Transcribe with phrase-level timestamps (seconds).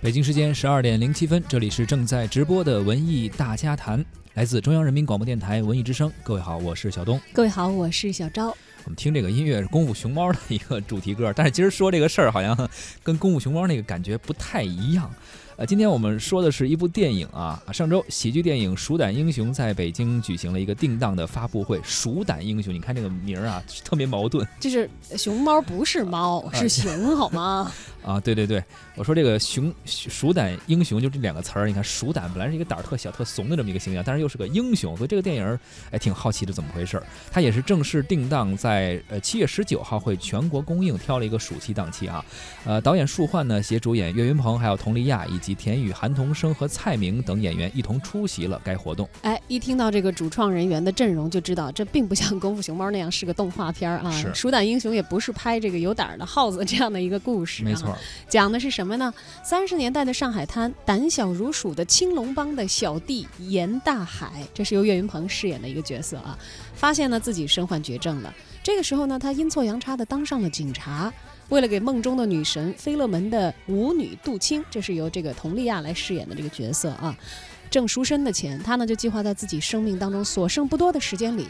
[0.00, 4.02] 北京时间十二点零七分，这里是正在直播的文艺大家谈，
[4.32, 6.10] 来自中央人民广播电台文艺之声。
[6.22, 7.20] 各位好，我是小东。
[7.34, 8.46] 各位好，我是小昭。
[8.46, 12.56] 我们听这个音乐是《功夫熊猫》的一个主题歌，但是今儿说这个事儿好像
[13.02, 15.14] 跟《功夫熊猫》那个感觉不太一样。
[15.56, 17.62] 呃，今天我们说的是一部电影啊。
[17.72, 21.80] 上周喜剧电影《鼠胆英雄》在北京举行了一个定档的发布会。
[21.84, 24.44] 鼠胆英雄，你看这个名儿啊，特别矛盾。
[24.58, 27.70] 这是熊猫不是猫，是熊，好吗？
[28.02, 28.62] 啊，对对对，
[28.96, 35.58] 我说这个熊鼠胆英雄就这两个词儿，你看鼠胆本来是一个胆儿特小、特怂的这么一个形象，但是又是个英雄，所以这个电影
[35.92, 37.06] 哎挺好奇的怎么回事儿。
[37.30, 42.24] 它也是正式定档在呃七月十九号会全国公映，挑了一个暑期档期啊。
[42.64, 49.06] 呃，导演树焕呢携主演岳云鹏、还有佟丽娅以及田雨、韩童生和蔡明等演员一同出席了该活动。
[49.20, 54.10] 哎，一听到这个主创人员的阵容，就知道这并不像《功夫熊猫》那样是个动画片啊。
[54.10, 54.34] 是。
[54.34, 57.62] 鼠胆英雄也不是拍这个有胆儿的耗子这样的一个故事。
[57.62, 57.94] 没错。
[58.26, 59.12] 讲的是什么呢？
[59.42, 66.38] 三十年代的上海滩，胆小如鼠的青龙帮的小弟严大海，这是由岳云鹏饰演的一个角色啊。
[66.74, 71.12] 发现呢自己身患绝症了，这个时候呢，他阴错阳差的当上了警察。
[71.50, 77.16] 为了给梦中的女神飞乐门的舞女杜青，这是由这个佟丽娅来饰演的这个角色啊，
[77.70, 81.46] 挣赎身的钱，他呢就计划在自己生命当中所剩不多的时间里。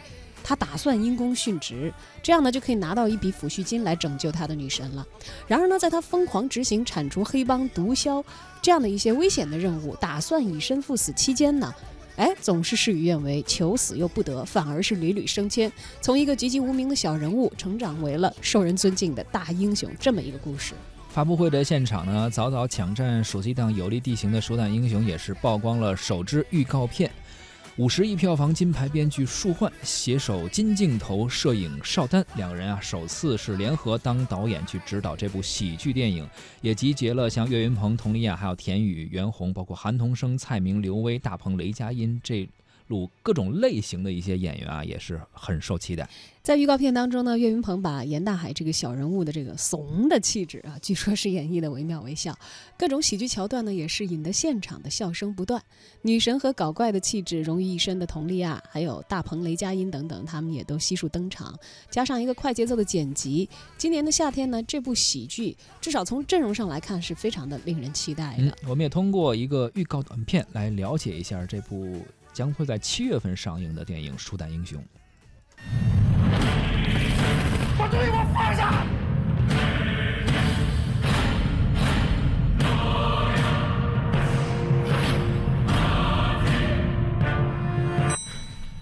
[0.47, 1.91] 他打算因公殉职，
[2.23, 5.06] 这样呢就可以拿到一笔抚恤金来拯救他的女神了。
[5.47, 8.23] 然而呢，在他疯狂执行铲除黑帮毒枭
[8.61, 11.75] 这样的一些危险的任务，打算以身赴死期间呢，
[12.17, 15.70] 哎，总是事与愿违，求死又不得，反而是屡屡升迁，
[16.01, 20.75] 从一个籍籍无名的小人物，成长为了受人尊敬的大英雄，这么一个故事。
[21.11, 27.11] 发布会的现场呢，早早抢占暑期档有利地形的《首档英雄》也是曝光了首支预告片。
[27.77, 36.24] 五十亿票房金牌编剧树焕携手金镜头摄影邵丹两个人啊，首次是联合当导演去指导这部喜剧电影，
[36.61, 42.48] 也集结了像岳云鹏、佟丽娅、还有田雨、袁弘，包括韩童生、蔡明、刘威、大鹏、雷佳音这。
[42.89, 46.08] 录各种类型的一些演员啊，也是很受期待。
[46.42, 52.39] 在预告片当中呢，岳云鹏把严大海这个小人物的这个怂的气质啊，据说是演绎的惟妙惟肖。
[52.77, 55.62] 各种喜剧桥段呢，也是引得现场的笑声不断。
[56.02, 61.58] 女神和搞怪的气质融于一身的佟丽娅，还有大鹏、雷佳音等等，他们也都悉数登场。
[61.89, 68.55] 加上一个快节奏的剪辑，今年的夏天呢，这部喜剧至少从阵容上来看，是非常的令人期待的。
[68.68, 72.02] 我们也通过一个预告短片来了解一下这部。
[72.34, 74.83] 将会在七月份上映的电影《鼠胆英雄》。
[77.78, 78.84] 把东西给我放下！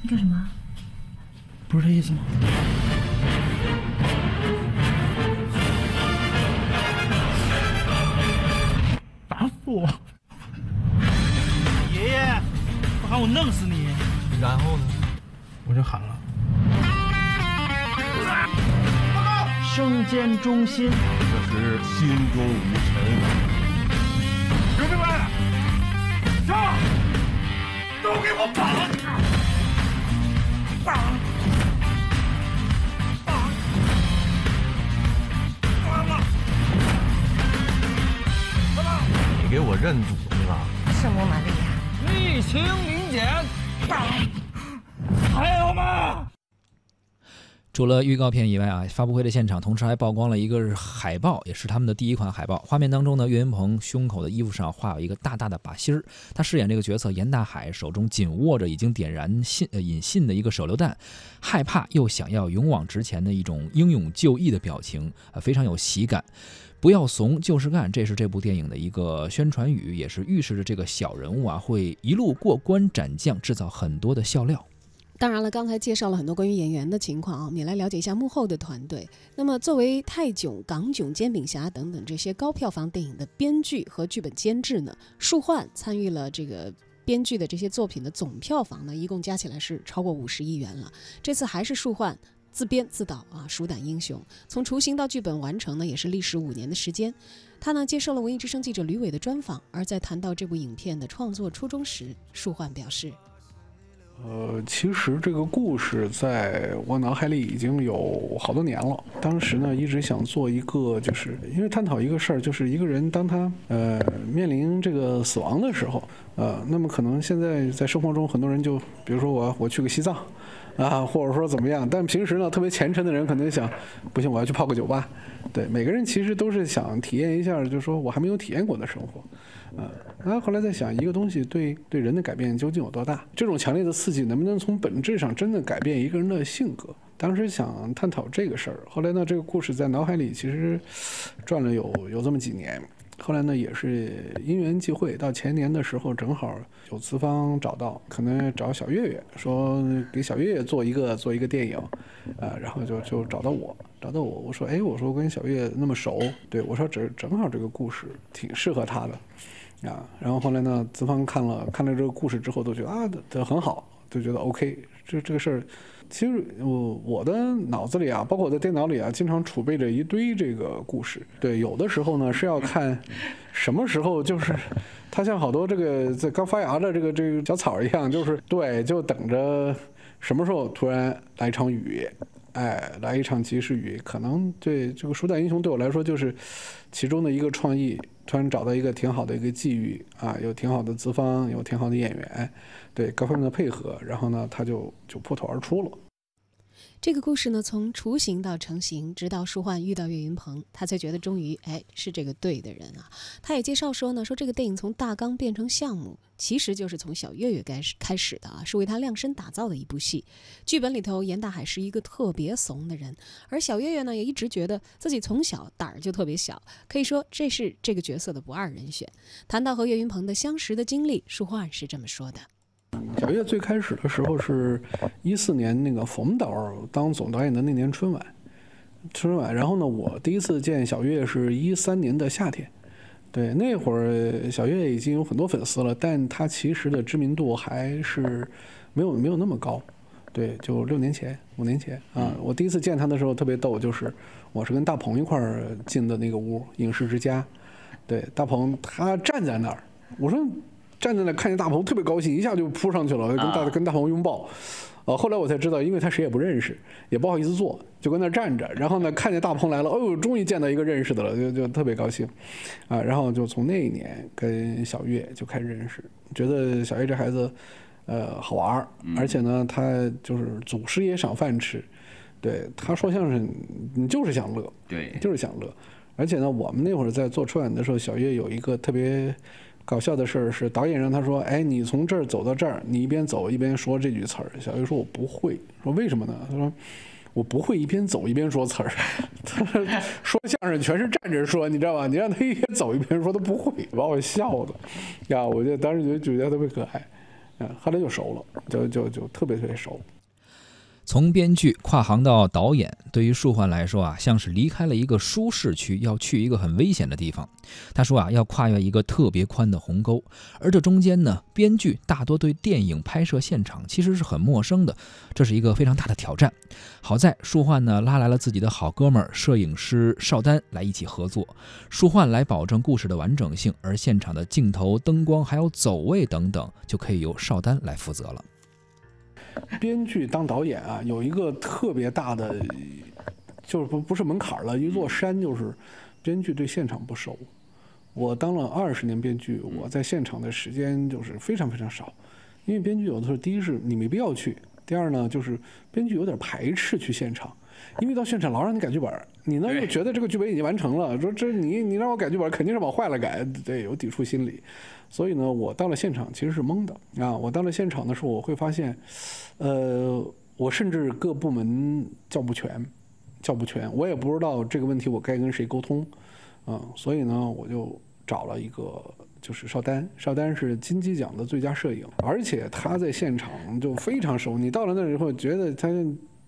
[0.01, 0.49] 你干什么？
[1.69, 2.21] 不是这意思吗？
[9.29, 9.87] 打死我！
[13.13, 13.89] 喊我弄死你，
[14.41, 14.85] 然后呢？
[15.67, 16.17] 我就喊了。
[19.63, 20.97] 生煎中心，这
[21.45, 22.91] 时心中无尘。
[24.79, 25.05] 兄弟们，
[26.47, 26.73] 上！
[28.03, 28.65] 都给我绑！
[30.83, 30.97] 绑！
[33.27, 33.29] 绑！
[35.85, 36.19] 绑了！
[39.43, 40.57] 你给我认主是吧？
[41.03, 41.53] 圣母玛利亚。
[42.05, 42.65] 沥青
[43.13, 43.45] 临检，
[45.35, 46.27] 还有吗？
[47.73, 52.63] 除了预告片以外啊，发布会的现场同时还曝光了一个海报，也是他们的第一款海报。
[52.67, 60.95] 画面当中呢，岳云鹏胸口的衣服上画有一个大大的靶心儿，他饰演这个角色严大海，手中紧握着已经点燃信呃引信的一个手榴弹，
[61.41, 66.23] 害怕又想要勇往直前的一种英勇就义的表情啊，非常有喜感。
[66.79, 74.63] 不要怂，就是干，这是这部电影的一个宣传语，也是预示着这个小人物啊会一路过关斩将，制造很多的笑料。
[75.23, 79.09] 当然了，刚才介绍了很多关于演员的情况啊，你来了解一下幕后的团队。
[79.37, 86.75] 那么，作为泰囧、港囧、煎饼侠等等这些高票房电影的编剧和剧本监制呢，树焕参与了这个
[87.05, 90.91] 编剧的这些作品的总票房呢，一共加起来是超过五十亿元了。
[91.23, 92.19] 这次还是树焕。
[92.51, 97.15] 自编自导啊，《鼠胆英雄》从雏形到剧本完成呢，也是历时五年的时间。
[97.61, 103.11] 他呢接受了文艺之声记者吕伟的专访，而在谈到这部影片的创作初衷时，树焕表示
[104.25, 109.03] ：“呃，其实这个故事在我脑海里已经有好多年了。
[109.21, 114.01] 当时呢，一直想做一个，就是因为探讨一个事儿，就是一个人当他呃
[114.33, 116.03] 面临这个死亡的时候，
[116.37, 120.17] 呃，那么可能现在在生活中很多人就，比如说我我去个西藏。”
[120.79, 121.87] 啊，或者说怎么样。
[121.87, 123.69] 但平时呢，特别虔诚的人可能想，
[124.15, 125.07] 不行，我要去泡个酒吧。
[125.53, 129.23] 对，每个人其实都是想体验一下，就是说我还没有体验过的生活。
[129.77, 129.91] 啊，
[130.25, 133.25] 然后后来在想，一个东西对对人的改变究竟有多大？
[133.35, 136.95] 这种强烈的刺激能不能从本质上真的改变一个人的性格？
[137.17, 138.81] 当时想探讨这个事儿。
[138.89, 140.79] 后来呢，这个故事在脑海里其实
[141.45, 142.83] 转了有有这么几年。
[143.19, 146.59] 后来呢，也是因缘际会，到前年的时候，正好
[146.91, 149.81] 有资方找到，可能找小岳岳，说
[150.13, 151.77] 给小岳岳做一个做一个电影，
[152.41, 156.21] 啊，然后就就找到我，找到我，我说，哎，我说我跟小岳那么熟，
[156.51, 159.17] 对我说正正好这个故事挺适合他的。
[159.83, 164.79] 啊，然后后来呢，资方看了看了这个故事之后，都觉得啊，这很好，就觉得 OK。
[165.05, 165.63] 这这个事儿，
[166.09, 171.21] 其实我我的脑子里啊，包括我的电脑里啊，经常储备着一堆这个故事。
[171.41, 172.97] 对，有的时候呢是要看
[173.53, 174.55] 什么时候，就是
[175.11, 179.75] 它像好多这个在刚发芽的这个这个小草一样，就是对，就等着
[180.21, 182.09] 什么时候突然来一场雨。
[182.53, 186.35] 哎，来一场及时雨，可能对这个《书弹英雄》对我来说就是
[186.93, 187.99] 其中的一个创意。
[188.27, 192.51] 突然找到一个挺好的一个际遇啊，有挺好的资方，有挺好的演员，
[192.95, 195.91] 对各方面的配合，然后呢，他就就破土而出了。
[197.03, 203.11] 这个故事呢，从雏形到成型，直到舒焕遇到岳云鹏，他才觉得终于哎是这个对的人啊。
[203.43, 210.25] 他也介绍说呢，说这个电影从大纲变成项目，其实就是从小岳岳开始开始的啊，是为他量身打造的一部戏。
[210.65, 213.17] 剧本里头，严大海是一个特别怂的人，
[213.49, 219.11] 而小岳岳呢，也一直觉得自己从小胆儿就特别小，可以说这是这个角色的不二人选。
[219.49, 222.39] 谈到和岳云鹏的相识的经历，舒焕是这么说的。
[223.19, 224.81] 小岳最开始的时候是
[225.23, 228.27] 一四年那个冯导当总导演的那年春晚，
[229.15, 229.55] 春晚。
[229.55, 232.69] 然后呢，我第一次见小岳是一三年的夏天，
[233.31, 238.47] 对，那会儿小岳已经有很多粉丝了，但他其实的知名度还是
[238.93, 239.81] 没有没有那么高。
[240.33, 244.13] 对，就六年前、五年前啊，我第一次见他的时候特别逗，就是
[244.53, 247.45] 我是跟大鹏一块儿进的那个屋，影视之家。
[248.07, 249.83] 对，大鹏他站在那儿，
[250.19, 250.39] 我说。
[251.03, 254.49] 站在那看见大鹏特别高兴，一下就扑上去了，跟大跟大鹏拥抱。
[255.05, 256.79] 呃，后来我才知道，因为他谁也不认识，
[257.09, 258.71] 也不好意思坐，就跟那站着。
[258.77, 262.25] 然后呢，看见大鹏来了，哦呦，终于见到一个认识的了，就就特别高兴。
[262.87, 266.05] 啊，然后就从那一年跟小月就开始认识，
[266.37, 267.51] 觉得小月这孩子，
[268.07, 271.85] 呃，好玩儿，而且呢，他就是祖师爷赏饭吃。
[272.41, 273.49] 对，他说相声，
[273.97, 275.69] 你就是想乐，对，就是想乐。
[276.15, 279.35] 而且呢，我们那会儿在做春晚的时候，小月有一个特别。
[279.85, 286.35] 搞笑的事儿是导演让他说：“哎，你从这儿走到这儿，你一边走一边说这句词儿。”小鱼说：“我不会。”说为什么呢？
[286.49, 286.73] 他说
[287.35, 288.93] ：“我不会一边走一边说词儿。”
[289.45, 289.85] 他说
[290.23, 292.07] 说相声全是站着说，你知道吧？
[292.07, 294.75] 你让他一边走一边说，他不会，把我笑的
[295.29, 295.45] 呀！
[295.45, 297.09] 我就当时觉得觉得特别可爱，
[297.59, 300.01] 嗯，后来就熟了，就就就特别特别熟。
[301.05, 307.47] 从编剧跨行到导演，对于舒焕来说啊，像是离开了一个舒适区，要去一个很危险的地方。
[307.93, 310.23] 他说啊，要跨越一个特别宽的鸿沟，
[310.61, 314.97] 而这中间呢，编剧大多对电影拍摄现场其实是很陌生的，
[315.35, 316.53] 这是一个非常大的挑战。
[317.01, 321.47] 好在舒焕呢拉来了自己的好哥们儿摄影师邵丹来一起合作，
[321.91, 328.43] 舒焕来保证故事的完整性，而现场的镜头、灯光还有走位等等，就可以由邵丹来负责了。
[329.81, 332.55] 编剧当导演啊，有一个特别大的，
[333.65, 335.73] 就是不不是门槛了，一座山就是，
[336.23, 337.39] 编剧对现场不熟。
[338.15, 342.13] 我当了二十年编剧，我在现场的时间就是非常非常少，
[342.67, 345.59] 因为编剧有的时候，第一是你没必要去，第二呢就是
[345.91, 347.57] 编剧有点排斥去现场，
[348.01, 349.11] 因为到现场老让你改剧本，
[349.45, 354.63] 你呢又觉得这个剧本已经完成了，说这你你让我改剧本，肯定是往坏了改，对，有抵触心理。
[355.09, 357.37] 所以呢，我到了现场其实是懵的啊！
[357.37, 358.97] 我到了现场的时候，我会发现，
[359.59, 360.25] 呃，
[360.57, 362.83] 我甚至各部门叫不全，
[363.43, 366.07] 叫不全，我也不知道这个问题我该跟谁沟通，
[366.65, 369.05] 啊，所以呢，我就找了一个
[369.43, 375.89] 就是邵丹，邵丹是金鸡奖的最佳摄影，而且他在现场就非常熟，你到了那以后觉得他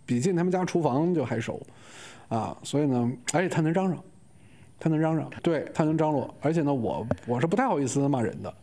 [0.06, 1.60] 比进他们家厨房就还熟，
[2.28, 4.02] 啊，所以呢，而且他能嚷嚷。
[4.76, 8.54] 他能嚷嚷，对他能张罗，而且呢，我我是不太好意思骂人的，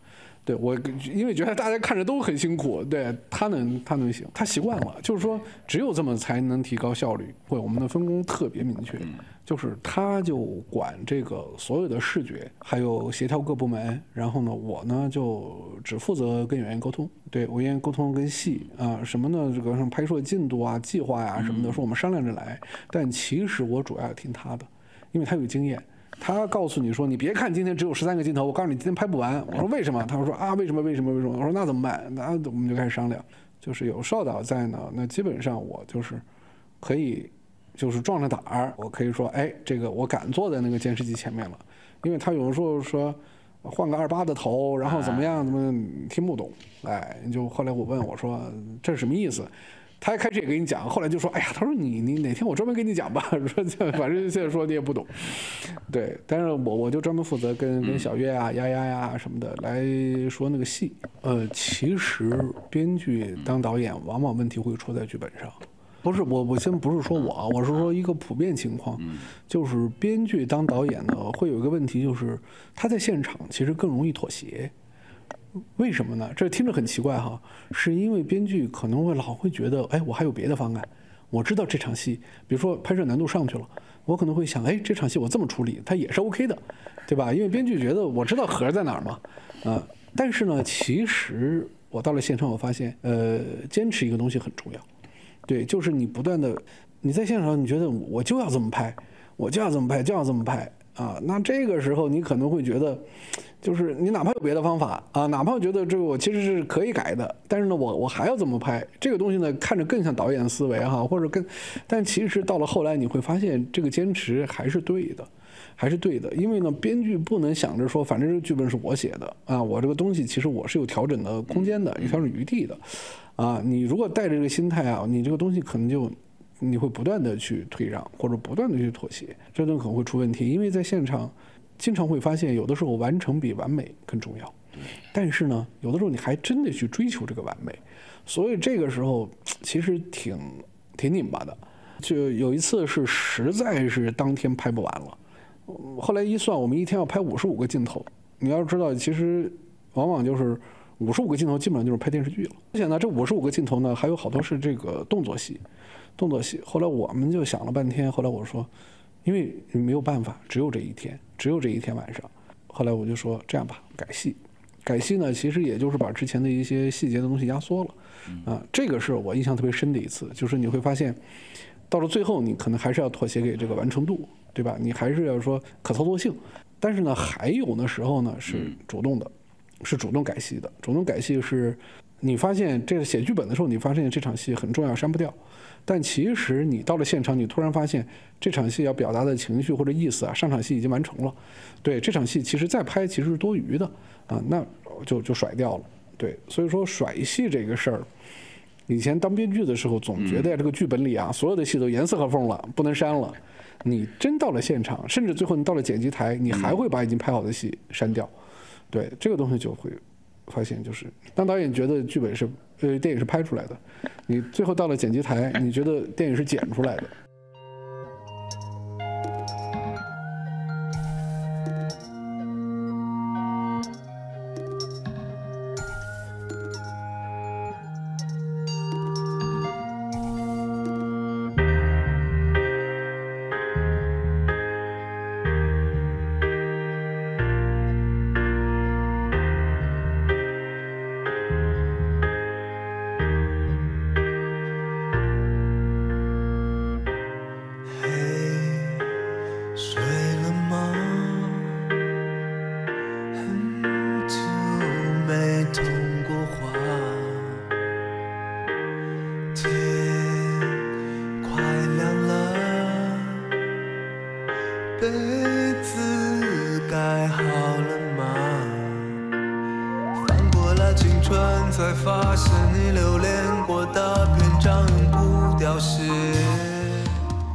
[0.44, 0.76] 对我
[1.14, 7.34] 因为觉得大家看着都很辛苦，对他能他能行，他习惯了，就是说只有这么才能提高效率。
[7.48, 9.00] 会我们的分工特别明确，
[9.46, 10.38] 就是他就
[10.70, 19.54] 管这个所有的视觉，还有协调各部门，然后呢，我呢就只负责跟演员沟通，对我演员沟通跟戏啊什么呢？
[19.56, 22.60] 这个什么拍摄进度啊、计划呀什么的，说我们商量着来。
[22.90, 24.66] 但其实我主要要听他的，
[25.12, 25.82] 因为他有经验。
[26.24, 30.80] 他告诉你说：“你别看今天只有十三个镜头，我告诉你今天拍不完。”我说：“为什么？”他说：“啊，为什么？
[30.84, 31.12] 为什么？
[31.12, 33.20] 为什么？”我说：“那怎么办？”那我们就开始商量。
[33.60, 36.20] 就是有邵导在呢，那基本上我就是
[36.80, 37.30] 可以
[37.76, 41.58] 就是壮着胆儿，我可以说，哎，这个我敢坐在那个监视器前面了，
[42.04, 43.14] 因为他有的时候说
[43.62, 45.72] 换个二八的头，然后怎么样，怎么
[46.10, 46.52] 听不懂，
[46.84, 48.42] 哎，就后来我问我说
[48.82, 49.44] 这是什么意思？
[50.04, 55.06] 他一开始也给你讲，后来就说，哎呀，他说你你哪天我专门给你讲吧， 说这反正现在说你也不懂，
[55.92, 59.80] 对，但是我我就专门负责跟跟小月啊、丫丫呀什么的来
[60.28, 60.92] 说那个戏。
[61.22, 62.32] 呃，其实
[62.68, 65.48] 编剧当导演，往往问题会出在剧本上。
[66.02, 69.00] 不是我，我先不是说我啊，我是说一个普遍情况，
[69.48, 72.40] 就是编剧当导演呢，会有一个问题，就是
[72.74, 74.72] 他在现场其实更容易妥协。
[75.78, 76.32] 为什么呢？
[76.36, 77.42] 这听着很奇怪哈，
[77.72, 80.88] 是因为编剧可能会老会觉得，哎，我还有别的方案。
[81.30, 83.68] 我知道这场戏，比如说拍摄难度上去了，
[84.06, 86.58] 我可能会想，哎，这场戏我这么处理，它也是 OK 的，
[87.08, 87.34] 对吧？
[87.34, 89.20] 因为编剧觉得我知道核在哪儿嘛，
[89.64, 89.88] 啊。
[90.14, 93.40] 但是呢，其实我到了现场，我发现，呃，
[93.70, 94.80] 坚持一个东西很重要，
[95.48, 96.54] 对，就是你不断的，
[97.00, 98.94] 你在现场，你觉得我就要这么拍，
[99.38, 101.20] 我就要这么拍，就要这么拍啊。
[101.24, 102.98] 那这个时候，你可能会觉得。
[103.62, 109.54] 就是你哪怕有别的方法啊，哪怕觉得这个我其实是可以改的，但是呢，我我还要怎么拍这个东西呢？
[109.54, 111.46] 看着更像导演思维哈，或者更，
[111.86, 115.24] 但其实到了后来你会发现，这个坚持还是对的，
[115.76, 116.34] 还是对的。
[116.34, 122.76] 因为呢，编剧不能想着说，反正这个剧本是我写的啊，我这个东西其实我是有调整的空间的，有调整余地的，
[123.36, 126.12] 啊，你如果带着这个心态啊，你这个东西可能就
[126.62, 131.30] 你会不断的去退让，或者不断的去妥协，这都可能会出问题，因为在现场。
[131.78, 134.54] 经常会发现，有的时候完成比完美更重要。
[135.12, 137.74] 但是呢，有的时候你还真得去追求这个完美，
[138.24, 139.28] 所以这个时候
[139.64, 140.38] 其实挺
[140.96, 141.58] 挺拧巴的。
[142.00, 145.18] 就有一次是实在是当天拍不完了，
[146.00, 148.06] 后来一算，我们一天要拍五十五个镜头。
[148.38, 149.52] 你要知道，其实
[149.94, 150.56] 往往就是
[151.00, 152.52] 五十五个镜头，基本上就是拍电视剧了。
[152.74, 155.60] 而且呢，这五十五个镜头呢，还有好多是这个动作戏，
[156.16, 156.60] 动作戏。
[156.66, 158.66] 后来我们就想了半天，后来我说。
[159.24, 162.28] 因为没有办法，只有这一天，只有这一天晚上。
[162.66, 164.36] 后来我就说这样吧，改戏。
[164.84, 167.94] 改戏呢，其实也就是把之前的一些细节的东西压缩了。
[168.46, 171.16] 啊，这个是我印象特别深的一次，就是你会发现，
[171.88, 174.76] 到了最后，你可能还是要妥协给这个完成度，对吧？
[174.82, 176.34] 你还是要说可操作性。
[176.80, 179.32] 但是呢，还有的时候呢是主动的，
[179.84, 180.72] 是主动改戏的。
[180.82, 181.78] 主动改戏是，
[182.22, 185.34] 你发现这个写剧本的时候，你发现这场戏很重要，删不掉。
[185.84, 188.08] 但其实你到了现场，你突然发现
[188.40, 191.34] 这场戏要表达的情绪或者意思啊，上场戏已经完成了。
[191.82, 193.86] 对这场戏，其实再拍其实是多余的
[194.28, 194.64] 啊，那
[195.06, 195.84] 就就甩掉了。
[196.18, 198.04] 对，所以说甩戏这个事儿，
[198.86, 203.34] 以前当编剧的时候总觉得这个剧本里啊，所有的戏都严丝合缝了，不能删了。
[203.84, 208.30] 你真到了现场，甚至最后你到了剪辑台，你还会把已经拍好的戏删掉。
[208.92, 209.90] 对，这个东西就会
[210.48, 211.06] 发现，就是
[211.36, 212.50] 当导演觉得剧本是。
[212.84, 213.78] 呃，电影是拍出来的，
[214.26, 217.04] 你最后到了剪辑台，你觉得电影是剪出来的。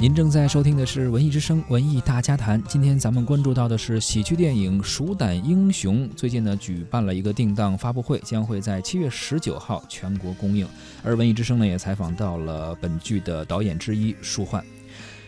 [0.07, 2.63] 您正在收听的是《文艺之声·文艺大家谈》。
[2.69, 10.65] 今天咱们关注到的是喜剧电影《鼠胆英雄》，最近呢举办了一个定档发布会，将会在七月十九号全国公映。
[11.03, 14.63] 而《文艺之声》呢也采访到了本剧的导演之一舒焕。《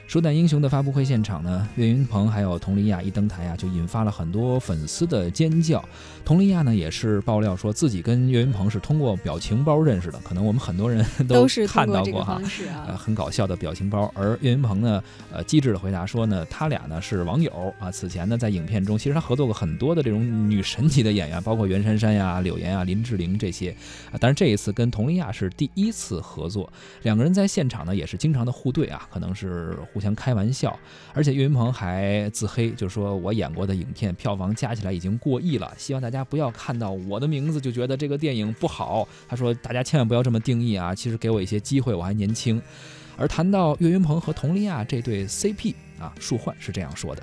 [0.09, 5.87] 鼠胆英雄》的发布会现场呢，岳云鹏还有佟丽娅一登台啊，就引发了很多粉丝的尖叫。
[6.25, 12.41] 佟丽娅呢，也是爆料说自己跟岳云鹏是通过表情包认识的，可能我们很多人都看到过哈，
[12.87, 14.11] 呃，很搞笑的表情包。
[14.15, 17.91] 而岳云鹏呢，呃，机智的回答说呢，他俩呢是网友啊。
[17.93, 23.77] 此前呢，在影片中，其实他合作过很多的这种女神级的演员，包括袁姗姗呀、柳岩啊、林志玲这些
[24.11, 24.17] 啊。
[24.19, 26.73] 但是这一次跟佟丽娅是第一次合作，
[27.03, 30.09] 两个人在现场呢也是经常的互怼啊，可能是互。
[30.09, 30.75] 相开玩笑。
[31.13, 39.07] 而且岳云鹏还自黑，就说我演过的影片票房加起来已经过亿了，希望大家不要看到我的名字就觉得这个电影不好。
[39.29, 42.63] 他说大家千万不要这么定义啊，其实给我一些机会，我还年轻。
[43.17, 47.23] 而谈到岳云鹏和佟丽娅这对 CP 啊，舒焕是这样说的。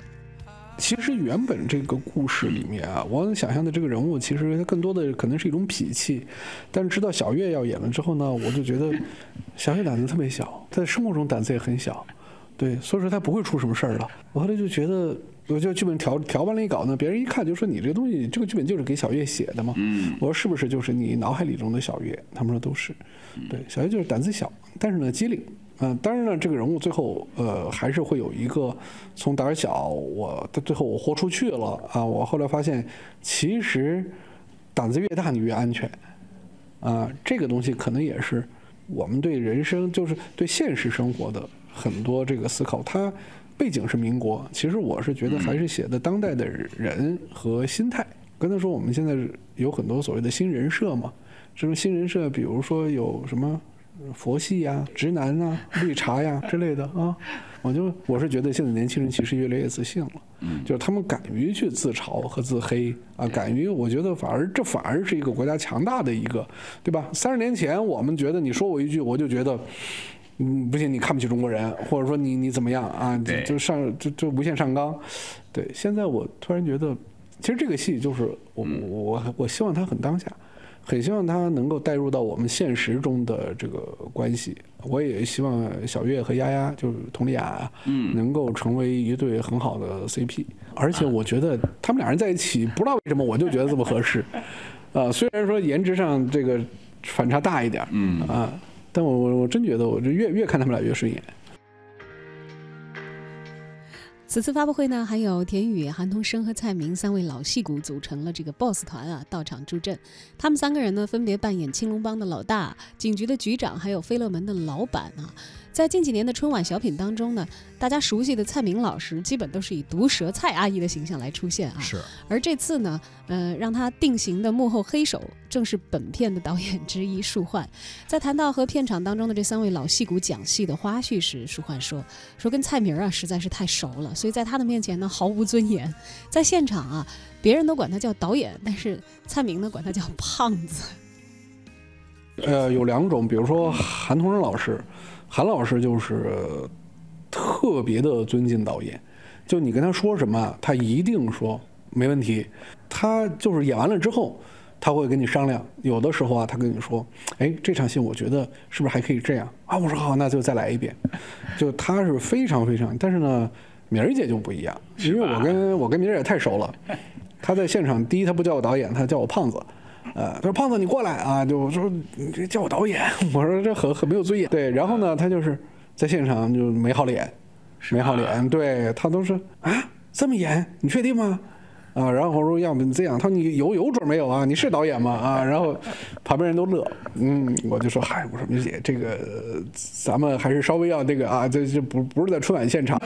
[0.78, 6.26] 其实原本这个故事里面啊，我想象的这个人物，其实他更多的可能是一种脾气。
[6.70, 8.92] 但是知道小岳要演了之后呢，我就觉得
[9.56, 12.06] 小岳胆子特别小，在生活中胆子也很小，
[12.56, 14.08] 对，所以说他不会出什么事儿了。
[14.32, 15.16] 我后来就觉得，
[15.48, 19.74] 我就剧本调调完了一稿呢，别人一看就说你这个东西，这个剧本就是给小月写的嘛。
[19.76, 20.14] 嗯。
[20.20, 22.18] 我说是不是就是你脑海里中的小月？
[22.34, 22.94] 他们说都是。
[23.50, 25.40] 对，小月就是胆子小，但是呢机灵。
[25.80, 28.74] 嗯，当然了，这个人物最后呃还是会有一个
[29.14, 32.02] 从胆小，我到最后我豁出去了啊！
[32.02, 32.82] 我后来发现，
[33.20, 34.02] 其实
[34.72, 35.90] 胆子越大你越安全
[36.80, 37.12] 啊！
[37.22, 38.42] 这个东西可能也是
[38.86, 41.46] 我们对人生，就是对现实生活的
[41.76, 42.82] 很多这个思考。
[42.82, 43.12] 他
[43.56, 48.04] 背景是民国，其实我是觉得还是写的当代的人和心态。
[48.38, 49.14] 刚才说我们现在
[49.54, 51.12] 有很多所谓的新人设嘛，
[51.54, 53.60] 这种新人设，比如说有什么？
[54.12, 57.16] 佛系呀，直男呐，绿茶呀之类的啊，
[57.62, 66.46] 我就我是觉得现在年轻人其实越来越自信了，嗯，就是他们敢于去自嘲和自黑啊，敢于，我觉得反而这反而是一个国家强大的一个，
[66.84, 67.08] 对吧？
[67.14, 69.58] 三十年前我们觉得你说我一句，我就觉得，
[70.38, 73.16] 嗯，不行，你看不起中国人，或者说你你怎么样啊？
[73.24, 74.98] 就就上就就无限上纲，
[75.52, 75.70] 对。
[75.74, 76.96] 现在我突然觉得，
[77.40, 80.26] 其实这个戏就是我我我希望它很当下。
[80.88, 83.78] 很希望它能够带入到我们现实中的这个
[84.12, 90.46] 关系，我也希望小月和丫丫就是佟丽娅，嗯，能够成为一对很好的 CP。
[90.76, 94.24] 而且我觉得他们俩人在一起，不知道为什么我就觉得这么合适，
[94.94, 96.60] 啊，虽然说颜值上这个
[97.02, 98.52] 反差大一点，嗯啊，
[98.96, 101.22] 但我我我真觉得我就越越看他们俩越顺眼。
[104.26, 109.98] 此次发布会呢，还有田雨、韩童生和蔡明三位老戏骨组成了这个 BOSS 团啊，到场助阵。
[110.38, 115.28] 他们三个人呢，分别扮演青龙帮的老大、警局的局长，还有飞乐门的老板啊。
[115.76, 117.46] 在近几年的春晚小品当中呢，
[117.78, 121.78] 大家熟悉的蔡明老师基本都是以毒舌蔡阿姨的形象来出现啊。
[121.78, 122.00] 是。
[122.30, 127.68] 而这次呢，呃，让他定型的幕后黑手正是本片的导演之一舒焕。
[128.06, 132.02] 在谈到和片场当中的这三位老戏骨讲戏的花絮时，舒焕说
[132.40, 135.94] ：“说跟蔡明啊实在是太熟了，所以在他的面前呢毫无尊严。
[136.30, 137.06] 在现场啊，
[137.42, 140.84] 别人都管他叫导演，但是蔡明呢管他叫胖子。”
[142.42, 144.82] 呃，有两种，比如说韩童生老师。
[145.36, 146.32] 韩老师就是
[147.30, 148.98] 特别的尊敬导演，
[149.46, 152.46] 就你跟他说什么，他一定说没问题。
[152.88, 154.40] 他就是演完了之后，
[154.80, 155.62] 他会跟你商量。
[155.82, 160.96] 有的时候啊，他跟你说：“哎，这场戏我觉得是不是还可以这样啊？”我说：“好，那就再来一遍。
[161.58, 163.50] ”就他是非常非常，但是呢，
[163.90, 166.74] 敏儿姐就不一样，因为我跟我跟敏儿姐太熟了。
[167.42, 169.62] 他在现场，第一他不叫我导演，他叫我胖子。
[170.16, 173.02] 呃，他说胖子你过来啊，就我说你这叫我导演，
[173.34, 174.48] 我说这很很没有尊严。
[174.48, 175.58] 对，然后呢，他就是
[175.94, 177.30] 在现场就没好脸，
[177.90, 181.38] 没好脸，对他都是啊这么演，你确定吗？
[181.92, 184.46] 啊，然后我说要不你这样，他说你有有准没有啊？
[184.46, 185.12] 你是导演吗？
[185.12, 185.76] 啊，然后
[186.24, 189.18] 旁边人都乐，嗯，我就说嗨，我说明姐这个
[190.02, 192.98] 咱们还是稍微要那个啊，这这不不是在春晚现场，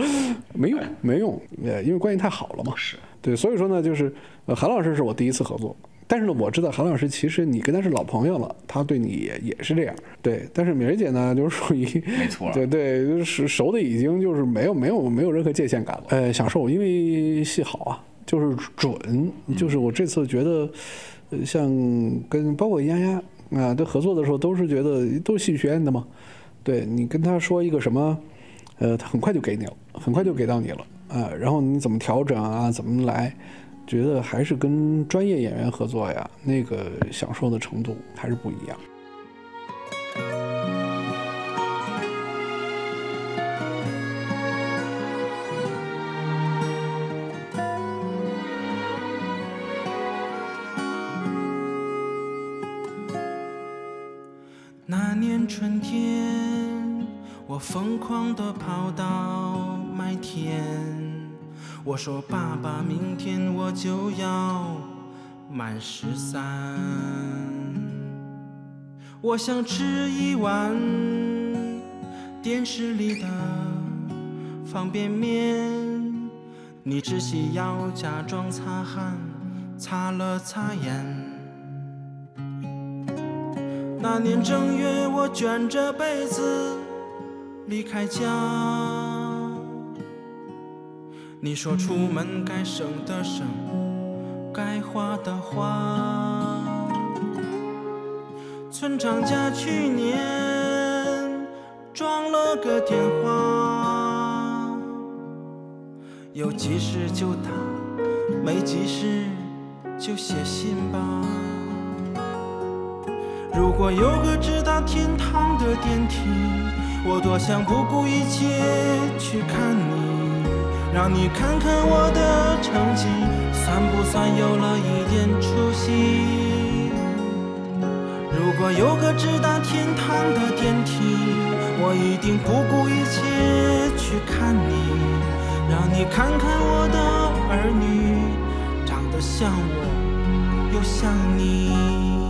[0.54, 4.10] 没用没用，呃，因为关系太好了嘛，是对，所以说呢，就是
[4.46, 5.76] 韩老师是我第一次合作。
[6.06, 9.94] 但是呢，我知道韩老师其实你跟他是老朋友了，他对你也也是这样。
[10.20, 16.04] 对，但是敏儿姐呢，就是属于没错， 对对，就是熟的已经就是没有没有没有任何界限感了。
[16.08, 18.94] 呃，享受，因为戏好啊，就是准，
[19.56, 20.68] 就是我这次觉得，
[21.44, 21.66] 像
[22.28, 23.22] 跟包括丫丫
[23.58, 26.06] 啊，都合作的时候都是觉得都是戏剧院的嘛。
[26.62, 28.18] 对你跟他说一个什么，
[28.78, 31.30] 呃，他很快就给你了，很快就给到你了啊。
[31.38, 33.34] 然后你怎么调整啊，怎么来？
[33.86, 38.76] 觉得还是跟专业演员合作呀，那个享受的程度还是不一样。
[54.86, 57.06] 那年春天，
[57.46, 61.03] 我疯狂地跑到麦田。
[61.84, 64.76] 我说：“爸爸，明天我就要
[65.50, 66.78] 满十三。
[69.20, 70.74] 我想吃一碗
[72.42, 73.28] 电视里的
[74.64, 75.70] 方便面。
[76.82, 79.16] 你只需要假装擦汗，
[79.78, 81.04] 擦了擦眼。
[83.98, 86.78] 那年正月，我卷着被子
[87.66, 89.02] 离开家。”
[91.44, 93.44] 你说出门该省的省，
[94.50, 96.58] 该花的花。
[98.70, 100.16] 村长家去年
[101.92, 104.74] 装了个电话，
[106.32, 107.50] 有急事就打，
[108.42, 109.26] 没急事
[109.98, 110.98] 就写信吧。
[113.54, 116.20] 如果有个直达天堂的电梯，
[117.04, 118.48] 我多想不顾一切
[119.18, 120.33] 去看你，
[120.94, 123.08] 让你看看我的成绩，
[123.52, 126.88] 算不算有了一点出息？
[128.30, 130.94] 如果有个直达天堂的电梯，
[131.82, 134.72] 我一定不顾一切去看你，
[135.68, 136.96] 让你看看我的
[137.50, 142.23] 儿女，长得像我，又像你。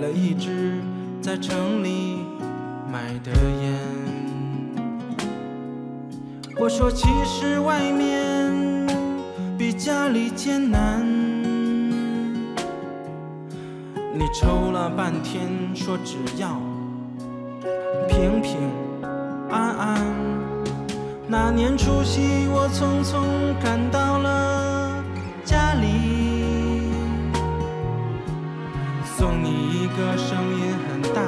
[0.00, 0.80] 了一支
[1.20, 2.18] 在城里
[2.92, 3.72] 买的烟。
[6.56, 8.86] 我说，其实外面
[9.58, 11.04] 比家里艰难。
[14.16, 16.60] 你抽了半天，说只要
[18.08, 18.56] 平平
[19.50, 20.00] 安安。
[21.26, 23.16] 那年除夕，我匆匆
[23.60, 24.03] 赶到
[29.94, 31.22] 一个声音很大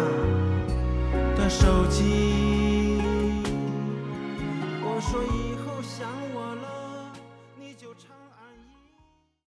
[1.36, 2.98] 的手机。
[4.82, 5.45] 我说一